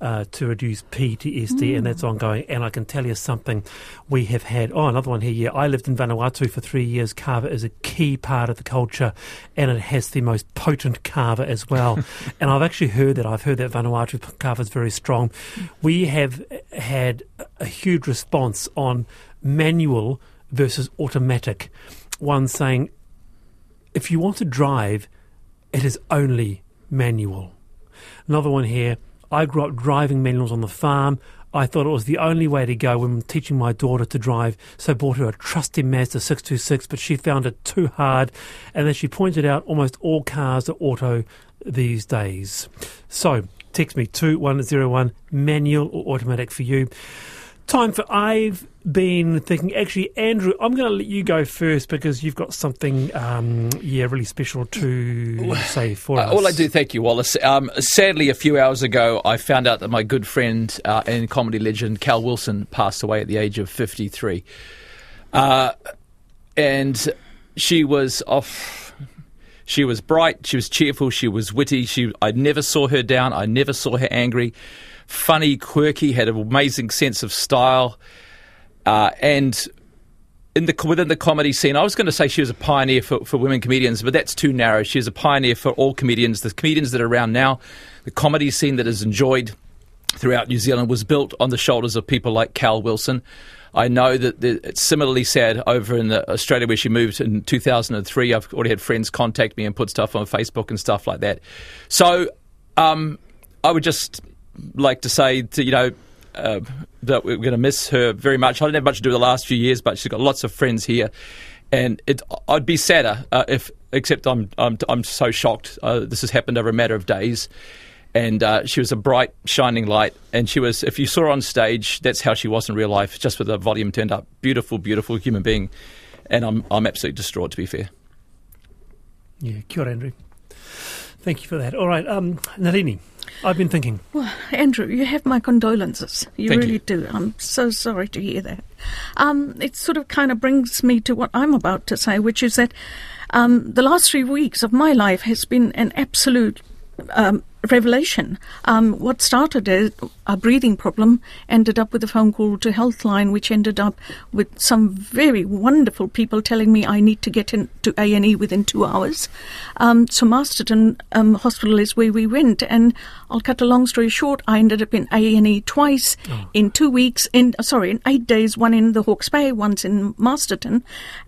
uh, 0.01 0.25
to 0.33 0.47
reduce 0.47 0.83
PTSD, 0.91 1.77
and 1.77 1.87
that's 1.87 2.03
ongoing. 2.03 2.45
And 2.49 2.65
I 2.65 2.71
can 2.71 2.85
tell 2.85 3.07
you 3.07 3.15
something, 3.15 3.63
we 4.09 4.25
have 4.27 4.43
had, 4.45 4.73
oh, 4.73 4.87
another 4.87 5.11
one 5.11 5.21
here, 5.21 5.33
yeah, 5.33 5.51
I 5.53 5.67
lived 5.67 5.89
in 5.89 5.97
Vanuatu 5.97 6.51
for 6.51 6.61
three 6.61 6.85
years. 6.85 7.13
Kava 7.13 7.49
is 7.51 7.65
a 7.65 7.69
key 7.69 8.17
part 8.17 8.49
of 8.51 8.57
the 8.57 8.65
culture, 8.65 9.13
and 9.57 9.71
it 9.71 9.81
has 9.81 10.11
the 10.11 10.21
most 10.21 10.53
potent 10.55 11.03
kava 11.03 11.47
as 11.47 11.69
well. 11.69 11.99
and 12.39 12.51
I've 12.51 12.63
actually 12.63 12.89
heard 12.89 13.17
that, 13.17 13.27
I've 13.27 13.43
heard 13.43 13.59
that 13.59 13.71
Vanuatu 13.73 14.39
kava 14.39 14.63
is 14.63 14.69
very 14.69 14.91
strong. 14.91 15.31
We 15.83 16.07
have 16.07 16.45
had 16.73 17.23
a 17.59 17.65
huge 17.65 18.07
response 18.07 18.69
on 18.77 19.07
manual 19.43 20.21
versus 20.51 20.91
automatic. 20.99 21.71
One 22.19 22.49
saying, 22.49 22.91
if 23.95 24.11
you 24.11 24.21
want 24.21 24.37
to 24.39 24.45
drive, 24.45 25.09
it 25.73 25.85
is 25.85 25.99
only 26.11 26.63
manual. 26.91 27.53
Another 28.29 28.51
one 28.51 28.65
here, 28.65 28.97
I 29.33 29.47
grew 29.47 29.65
up 29.65 29.77
driving 29.77 30.23
manuals 30.23 30.53
on 30.53 30.61
the 30.61 30.69
farm. 30.69 31.19
I 31.53 31.67
thought 31.67 31.87
it 31.87 31.91
was 31.91 32.05
the 32.05 32.19
only 32.19 32.47
way 32.47 32.65
to 32.67 32.77
go 32.77 32.99
when 32.99 33.23
teaching 33.23 33.59
my 33.59 33.73
daughter 33.73 34.05
to 34.05 34.19
drive, 34.19 34.57
so 34.77 34.95
bought 34.95 35.17
her 35.17 35.29
a 35.29 35.33
trusty 35.33 35.83
Mazda 35.83 36.21
626, 36.21 36.87
but 36.87 36.99
she 36.99 37.17
found 37.17 37.47
it 37.47 37.63
too 37.65 37.89
hard. 37.89 38.31
And 38.73 38.87
then 38.87 38.95
she 38.95 39.09
pointed 39.09 39.45
out 39.45 39.65
almost 39.67 39.97
all 40.01 40.23
cars 40.23 40.69
are 40.69 40.77
auto 40.79 41.25
these 41.65 42.07
days. 42.07 42.69
So, 43.09 43.45
text 43.73 43.97
me 43.97 44.07
2101 44.07 45.13
manual 45.31 45.89
or 45.93 46.15
automatic 46.15 46.51
for 46.51 46.63
you. 46.63 46.89
Time 47.71 47.93
for 47.93 48.05
I've 48.13 48.67
been 48.91 49.39
thinking. 49.39 49.73
Actually, 49.77 50.11
Andrew, 50.17 50.55
I'm 50.61 50.75
going 50.75 50.91
to 50.91 50.97
let 50.97 51.07
you 51.07 51.23
go 51.23 51.45
first 51.45 51.89
because 51.89 52.25
you've 52.25 52.35
got 52.35 52.53
something, 52.53 53.15
um, 53.15 53.71
yeah, 53.81 54.07
really 54.11 54.25
special 54.25 54.67
to 54.67 55.55
say 55.57 55.95
for 55.95 56.19
Uh, 56.19 56.25
us. 56.25 56.33
all 56.33 56.47
I 56.49 56.51
do, 56.51 56.69
thank 56.69 56.95
you, 56.95 57.03
Wallace. 57.03 57.37
Um, 57.45 57.71
sadly, 57.79 58.29
a 58.29 58.35
few 58.35 58.59
hours 58.59 58.83
ago, 58.83 59.23
I 59.25 59.37
found 59.37 59.69
out 59.69 59.79
that 59.81 59.89
my 59.89 60.03
good 60.03 60.27
friend 60.27 60.77
uh, 60.85 61.05
and 61.07 61.31
comedy 61.31 61.61
legend 61.61 62.01
Cal 62.01 62.21
Wilson 62.21 62.67
passed 62.73 63.05
away 63.05 63.21
at 63.21 63.29
the 63.29 63.37
age 63.37 63.61
of 63.61 63.71
53. 63.71 64.43
Uh, 65.33 65.71
and 66.57 67.09
she 67.57 67.85
was 67.85 68.21
off. 68.27 68.93
She 69.65 69.85
was 69.85 70.01
bright. 70.01 70.45
She 70.45 70.57
was 70.57 70.69
cheerful. 70.69 71.11
She 71.11 71.29
was 71.29 71.53
witty. 71.53 71.87
She. 71.87 72.13
I 72.21 72.33
never 72.33 72.63
saw 72.63 72.89
her 72.89 73.05
down. 73.05 73.33
I 73.33 73.47
never 73.47 73.73
saw 73.73 73.97
her 73.97 74.09
angry. 74.11 74.53
Funny, 75.11 75.57
quirky, 75.57 76.13
had 76.13 76.29
an 76.29 76.41
amazing 76.41 76.91
sense 76.91 77.25
of 77.25 77.33
style, 77.33 77.99
uh, 78.87 79.11
and 79.21 79.67
in 80.55 80.67
the 80.67 80.75
within 80.87 81.09
the 81.09 81.17
comedy 81.17 81.53
scene, 81.53 81.75
I 81.75 81.83
was 81.83 81.97
going 81.97 82.07
to 82.07 82.13
say 82.13 82.29
she 82.29 82.43
was 82.43 82.49
a 82.49 82.55
pioneer 82.55 83.03
for, 83.03 83.25
for 83.25 83.37
women 83.37 83.61
comedians, 83.61 84.05
but 84.05 84.13
that's 84.13 84.37
too 84.37 84.53
narrow. 84.53 84.85
She 84.85 85.01
was 85.01 85.09
a 85.09 85.13
pioneer 85.13 85.57
for 85.57 85.73
all 85.73 85.95
comedians. 85.95 86.43
The 86.43 86.55
comedians 86.55 86.93
that 86.93 87.01
are 87.01 87.09
around 87.09 87.33
now, 87.33 87.59
the 88.05 88.13
comedy 88.13 88.53
scene 88.53 88.77
that 88.77 88.87
is 88.87 89.03
enjoyed 89.03 89.51
throughout 90.11 90.47
New 90.47 90.61
Zealand 90.61 90.89
was 90.89 91.03
built 91.03 91.35
on 91.41 91.51
the 91.51 91.59
shoulders 91.59 91.97
of 91.97 92.07
people 92.07 92.31
like 92.31 92.55
Cal 92.55 92.81
Wilson. 92.81 93.21
I 93.75 93.89
know 93.89 94.17
that 94.17 94.41
the, 94.41 94.61
it's 94.63 94.81
similarly 94.81 95.25
sad 95.25 95.61
over 95.67 95.97
in 95.97 96.13
Australia 96.13 96.69
where 96.69 96.77
she 96.77 96.89
moved 96.89 97.21
in 97.21 97.43
2003. 97.43 98.33
I've 98.33 98.55
already 98.55 98.71
had 98.71 98.81
friends 98.81 99.11
contact 99.11 99.57
me 99.57 99.65
and 99.65 99.75
put 99.75 99.91
stuff 99.91 100.15
on 100.15 100.25
Facebook 100.27 100.71
and 100.71 100.79
stuff 100.79 101.09
like 101.09 101.19
that. 101.19 101.41
So 101.89 102.29
um, 102.77 103.19
I 103.65 103.73
would 103.73 103.83
just 103.83 104.21
like 104.75 105.03
to 105.03 105.09
say 105.09 105.43
to 105.43 105.65
you 105.65 105.71
know 105.71 105.91
uh, 106.35 106.61
that 107.03 107.25
we're 107.25 107.37
going 107.37 107.53
to 107.53 107.59
miss 107.59 107.89
her 107.89 108.13
very 108.13 108.39
much. 108.39 108.61
I 108.63 108.67
didn't 108.67 108.77
have 108.77 108.85
much 108.85 108.97
to 108.97 109.03
do 109.03 109.11
the 109.11 109.19
last 109.19 109.47
few 109.47 109.57
years, 109.57 109.81
but 109.81 109.99
she's 109.99 110.09
got 110.09 110.21
lots 110.21 110.45
of 110.45 110.53
friends 110.53 110.85
here, 110.85 111.11
and 111.73 112.01
it, 112.07 112.23
I'd 112.49 112.67
be 112.67 112.77
sadder 112.77 113.25
uh, 113.33 113.45
if. 113.49 113.71
Except 113.93 114.25
I'm 114.25 114.49
I'm 114.57 114.79
I'm 114.89 115.03
so 115.03 115.33
shocked. 115.33 115.77
Uh, 115.83 115.99
this 115.99 116.21
has 116.21 116.31
happened 116.31 116.57
over 116.59 116.69
a 116.69 116.73
matter 116.73 116.95
of 116.95 117.07
days, 117.07 117.49
and 118.15 118.41
uh, 118.41 118.65
she 118.65 118.79
was 118.79 118.93
a 118.93 118.97
bright, 118.97 119.35
shining 119.47 119.87
light. 119.87 120.15
And 120.33 120.49
she 120.49 120.61
was, 120.61 120.85
if 120.85 120.97
you 120.97 121.07
saw 121.07 121.23
her 121.23 121.29
on 121.29 121.43
stage, 121.43 121.99
that's 121.99 122.21
how 122.21 122.35
she 122.35 122.47
was 122.47 122.69
in 122.69 122.77
real 122.77 122.89
life, 122.89 123.19
just 123.19 123.41
with 123.41 123.49
the 123.49 123.59
volume 123.59 123.91
turned 123.91 124.13
up. 124.13 124.29
Beautiful, 124.43 124.79
beautiful 124.79 125.17
human 125.17 125.43
being, 125.43 125.71
and 126.27 126.45
I'm 126.45 126.65
I'm 126.71 126.87
absolutely 126.87 127.17
distraught. 127.17 127.51
To 127.51 127.57
be 127.57 127.67
fair. 127.67 127.91
Yeah, 129.41 129.59
ora, 129.77 129.91
Andrew. 129.91 130.13
Thank 131.23 131.43
you 131.43 131.49
for 131.49 131.59
that. 131.59 131.75
All 131.75 131.87
right, 131.87 132.07
um, 132.07 132.41
Nalini, 132.57 132.99
I've 133.45 133.59
been 133.59 133.69
thinking. 133.69 134.01
Well, 134.13 134.33
Andrew, 134.53 134.87
you 134.87 135.05
have 135.05 135.27
my 135.27 135.41
condolences. 135.41 136.27
You 136.37 136.49
Thank 136.49 136.63
really 136.63 136.75
you. 136.75 136.79
do. 136.81 137.07
I'm 137.11 137.35
so 137.39 137.71
sorry 137.71 138.09
to 138.09 138.21
hear 138.21 138.41
that. 138.43 138.65
Um, 139.17 139.55
it 139.61 139.77
sort 139.77 139.97
of 139.97 140.09
kind 140.09 140.33
of 140.33 140.41
brings 140.41 140.83
me 140.83 141.01
to 141.01 141.15
what 141.15 141.31
I'm 141.35 141.55
about 141.55 141.87
to 141.89 141.97
say, 141.97 142.19
which 142.19 142.43
is 142.43 142.57
that 142.57 142.73
um, 143.31 143.73
the 143.73 143.83
last 143.83 144.11
three 144.11 144.25
weeks 144.25 144.63
of 144.63 144.73
my 144.73 144.93
life 144.93 145.23
has 145.23 145.45
been 145.45 145.73
an 145.73 145.93
absolute 145.95 146.63
um, 147.11 147.43
revelation. 147.69 148.39
Um, 148.65 148.99
what 148.99 149.21
started 149.21 149.69
as 149.69 149.93
a 150.27 150.37
breathing 150.37 150.77
problem 150.77 151.21
ended 151.49 151.79
up 151.79 151.93
with 151.93 152.03
a 152.03 152.09
phone 152.09 152.33
call 152.33 152.57
to 152.59 152.71
Healthline, 152.71 153.33
which 153.33 153.51
ended 153.51 153.79
up 153.79 153.99
with 154.33 154.59
some 154.59 154.91
very 154.91 155.45
wonderful 155.45 156.09
people 156.09 156.41
telling 156.41 156.73
me 156.73 156.87
I 156.87 157.01
need 157.01 157.23
to 157.23 157.31
get 157.31 157.53
into 157.53 157.93
A 157.99 158.15
and 158.15 158.25
E 158.25 158.37
within 158.37 158.65
two 158.65 158.85
hours. 158.85 159.29
Um, 159.77 160.09
so 160.09 160.27
Masterton 160.27 161.01
um, 161.13 161.35
Hospital 161.35 161.79
is 161.79 161.97
where 161.97 162.13
we 162.13 162.27
went, 162.27 162.63
and 162.63 162.95
I'll 163.31 163.41
cut 163.41 163.61
a 163.61 163.67
long 163.67 163.87
story 163.87 164.09
short. 164.09 164.43
I 164.47 164.59
ended 164.59 164.83
up 164.83 164.95
in 164.95 165.09
A 165.13 165.37
and 165.37 165.47
E 165.47 165.61
twice 165.61 166.17
in 166.55 166.71
two 166.71 166.91
weeks. 166.91 167.29
In 167.33 167.55
uh, 167.59 167.63
sorry, 167.63 167.91
in 167.91 168.01
eight 168.07 168.27
days. 168.27 168.57
One 168.57 168.75
in 168.75 168.93
the 168.93 169.03
Hawke's 169.03 169.29
Bay, 169.29 169.53
once 169.53 169.85
in 169.85 170.15
Masterton, 170.19 170.83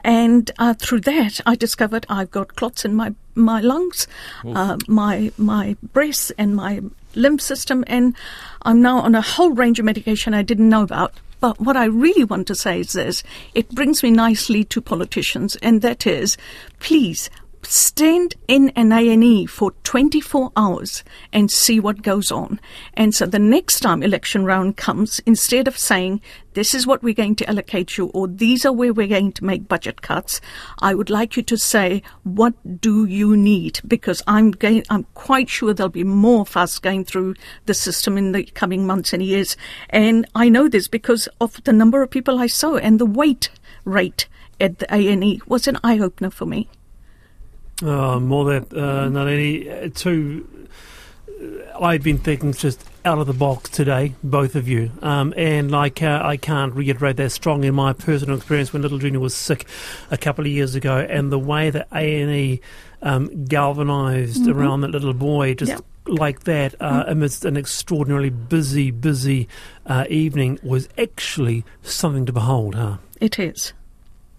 and 0.04 0.50
uh, 0.58 0.74
through 0.74 1.00
that 1.00 1.40
I 1.46 1.56
discovered 1.56 2.06
I've 2.08 2.30
got 2.30 2.56
clots 2.56 2.84
in 2.84 2.94
my 2.94 3.14
my 3.34 3.60
lungs, 3.60 4.06
uh, 4.44 4.76
my 4.88 5.32
my 5.38 5.76
breasts, 5.92 6.30
and 6.38 6.56
my 6.56 6.80
lymph 7.14 7.40
system, 7.40 7.84
and 7.86 8.14
I'm 8.62 8.82
now 8.82 8.98
on 8.98 9.14
a 9.14 9.20
whole 9.20 9.50
range 9.50 9.78
of 9.78 9.84
medication 9.84 10.34
I 10.34 10.42
didn't 10.42 10.68
know 10.68 10.82
about. 10.82 11.14
But 11.40 11.60
what 11.60 11.76
I 11.76 11.86
really 11.86 12.24
want 12.24 12.46
to 12.48 12.54
say 12.54 12.80
is 12.80 12.92
this: 12.92 13.22
it 13.54 13.68
brings 13.70 14.02
me 14.02 14.10
nicely 14.10 14.64
to 14.64 14.80
politicians, 14.80 15.56
and 15.56 15.82
that 15.82 16.06
is, 16.06 16.36
please 16.78 17.30
stand 17.62 18.34
in 18.48 18.70
an 18.70 18.92
A&E 18.92 19.46
for 19.46 19.72
24 19.84 20.52
hours 20.56 21.04
and 21.32 21.50
see 21.50 21.78
what 21.78 22.02
goes 22.02 22.30
on. 22.30 22.60
And 22.94 23.14
so 23.14 23.26
the 23.26 23.38
next 23.38 23.80
time 23.80 24.02
election 24.02 24.44
round 24.44 24.76
comes, 24.76 25.20
instead 25.20 25.68
of 25.68 25.78
saying, 25.78 26.20
this 26.54 26.74
is 26.74 26.86
what 26.86 27.02
we're 27.02 27.14
going 27.14 27.36
to 27.36 27.48
allocate 27.48 27.96
you 27.96 28.06
or 28.08 28.28
these 28.28 28.66
are 28.66 28.72
where 28.72 28.92
we're 28.92 29.06
going 29.06 29.32
to 29.32 29.44
make 29.44 29.68
budget 29.68 30.02
cuts, 30.02 30.40
I 30.80 30.94
would 30.94 31.08
like 31.08 31.36
you 31.36 31.42
to 31.44 31.56
say, 31.56 32.02
what 32.24 32.54
do 32.80 33.06
you 33.06 33.36
need? 33.36 33.80
Because 33.86 34.22
I'm 34.26 34.50
going, 34.50 34.84
I'm 34.90 35.04
quite 35.14 35.48
sure 35.48 35.72
there'll 35.72 35.88
be 35.88 36.04
more 36.04 36.44
fuss 36.44 36.78
going 36.78 37.04
through 37.04 37.36
the 37.66 37.74
system 37.74 38.18
in 38.18 38.32
the 38.32 38.44
coming 38.44 38.86
months 38.86 39.12
and 39.12 39.22
years. 39.22 39.56
And 39.88 40.26
I 40.34 40.48
know 40.48 40.68
this 40.68 40.88
because 40.88 41.28
of 41.40 41.62
the 41.64 41.72
number 41.72 42.02
of 42.02 42.10
people 42.10 42.38
I 42.38 42.48
saw 42.48 42.76
and 42.76 42.98
the 42.98 43.06
wait 43.06 43.50
rate 43.84 44.28
at 44.60 44.78
the 44.78 44.94
A&E 44.94 45.40
was 45.46 45.66
an 45.66 45.78
eye-opener 45.82 46.30
for 46.30 46.46
me. 46.46 46.68
Oh, 47.82 48.20
more 48.20 48.44
that, 48.60 48.72
uh, 48.72 49.08
Nalini, 49.08 49.68
uh, 49.68 49.88
two. 49.94 50.46
uh, 51.28 51.80
I've 51.80 52.02
been 52.02 52.18
thinking 52.18 52.52
just 52.52 52.84
out 53.04 53.18
of 53.18 53.26
the 53.26 53.32
box 53.32 53.70
today, 53.70 54.14
both 54.22 54.54
of 54.54 54.68
you, 54.68 54.92
um, 55.02 55.34
and 55.36 55.70
like 55.72 56.00
uh, 56.02 56.20
I 56.22 56.36
can't 56.36 56.72
reiterate 56.74 57.16
that 57.16 57.30
strong 57.30 57.64
in 57.64 57.74
my 57.74 57.92
personal 57.92 58.36
experience 58.36 58.72
when 58.72 58.82
little 58.82 58.98
Junior 58.98 59.18
was 59.18 59.34
sick 59.34 59.66
a 60.12 60.16
couple 60.16 60.44
of 60.44 60.52
years 60.52 60.76
ago, 60.76 60.98
and 60.98 61.32
the 61.32 61.38
way 61.40 61.70
that 61.70 61.88
A 61.92 62.20
and 62.22 62.30
E 62.30 62.60
um, 63.02 63.44
galvanised 63.46 64.46
around 64.46 64.82
that 64.82 64.92
little 64.92 65.14
boy, 65.14 65.54
just 65.54 65.72
Yeah. 65.72 65.78
like 66.06 66.44
that, 66.44 66.76
uh, 66.80 67.02
amidst 67.08 67.44
an 67.44 67.56
extraordinarily 67.56 68.30
busy, 68.30 68.92
busy 68.92 69.48
uh, 69.86 70.04
evening, 70.08 70.60
was 70.62 70.88
actually 70.96 71.64
something 71.82 72.26
to 72.26 72.32
behold, 72.32 72.76
huh? 72.76 72.98
It 73.20 73.40
is. 73.40 73.72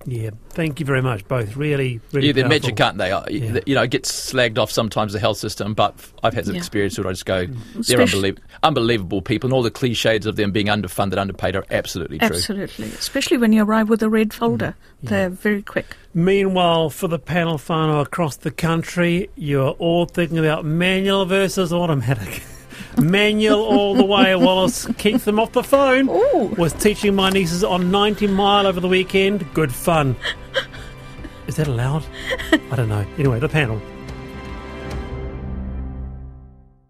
Yeah, 0.05 0.31
thank 0.49 0.79
you 0.81 0.85
very 0.85 1.01
much, 1.01 1.25
both. 1.27 1.55
Really, 1.55 2.01
really. 2.11 2.27
Yeah, 2.27 2.33
they're 2.33 2.43
powerful. 2.43 2.67
magic, 2.69 2.81
aren't 2.81 2.97
they? 2.97 3.11
Uh, 3.11 3.23
Yeah. 3.29 3.59
You 3.65 3.75
know, 3.75 3.83
it 3.83 3.89
gets 3.91 4.11
slagged 4.33 4.57
off 4.57 4.69
sometimes 4.71 5.13
the 5.13 5.19
health 5.19 5.37
system, 5.37 5.73
but 5.73 5.95
I've 6.23 6.33
had 6.33 6.43
the 6.45 6.51
Yeah. 6.53 6.57
experience 6.57 6.97
where 6.97 7.07
I 7.07 7.11
just 7.11 7.25
go, 7.25 7.45
they're 7.45 7.79
Especially- 7.79 8.33
unbelie- 8.33 8.37
unbelievable 8.63 9.21
people, 9.21 9.47
and 9.47 9.53
all 9.53 9.63
the 9.63 9.71
cliches 9.71 10.25
of 10.25 10.35
them 10.35 10.51
being 10.51 10.67
underfunded, 10.67 11.17
underpaid 11.17 11.55
are 11.55 11.65
absolutely 11.71 12.17
true. 12.19 12.35
Absolutely. 12.35 12.87
Especially 12.87 13.37
when 13.37 13.53
you 13.53 13.63
arrive 13.63 13.87
with 13.89 14.03
a 14.03 14.09
red 14.09 14.33
folder. 14.33 14.75
They're 15.01 15.29
very 15.29 15.61
quick. 15.61 15.95
Meanwhile, 16.13 16.89
for 16.91 17.07
the 17.07 17.19
panel 17.19 17.57
whānau 17.57 18.01
across 18.01 18.35
the 18.37 18.51
country, 18.51 19.29
you're 19.35 19.71
all 19.79 20.05
thinking 20.05 20.37
about 20.37 20.63
manual 20.65 21.25
versus 21.25 21.71
automatic. 21.73 22.43
manual 23.01 23.61
all 23.61 23.95
the 23.95 24.05
way, 24.05 24.35
Wallace. 24.35 24.87
Keep 24.97 25.21
them 25.21 25.39
off 25.39 25.51
the 25.51 25.63
phone. 25.63 26.09
Ooh. 26.09 26.53
Was 26.57 26.73
teaching 26.73 27.15
my 27.15 27.29
nieces 27.29 27.63
on 27.63 27.91
90 27.91 28.27
Mile 28.27 28.67
over 28.67 28.79
the 28.79 28.87
weekend. 28.87 29.51
Good 29.53 29.73
fun. 29.73 30.15
Is 31.47 31.57
that 31.57 31.67
allowed? 31.67 32.05
I 32.71 32.75
don't 32.75 32.89
know. 32.89 33.05
Anyway, 33.17 33.39
the 33.39 33.49
panel. 33.49 33.81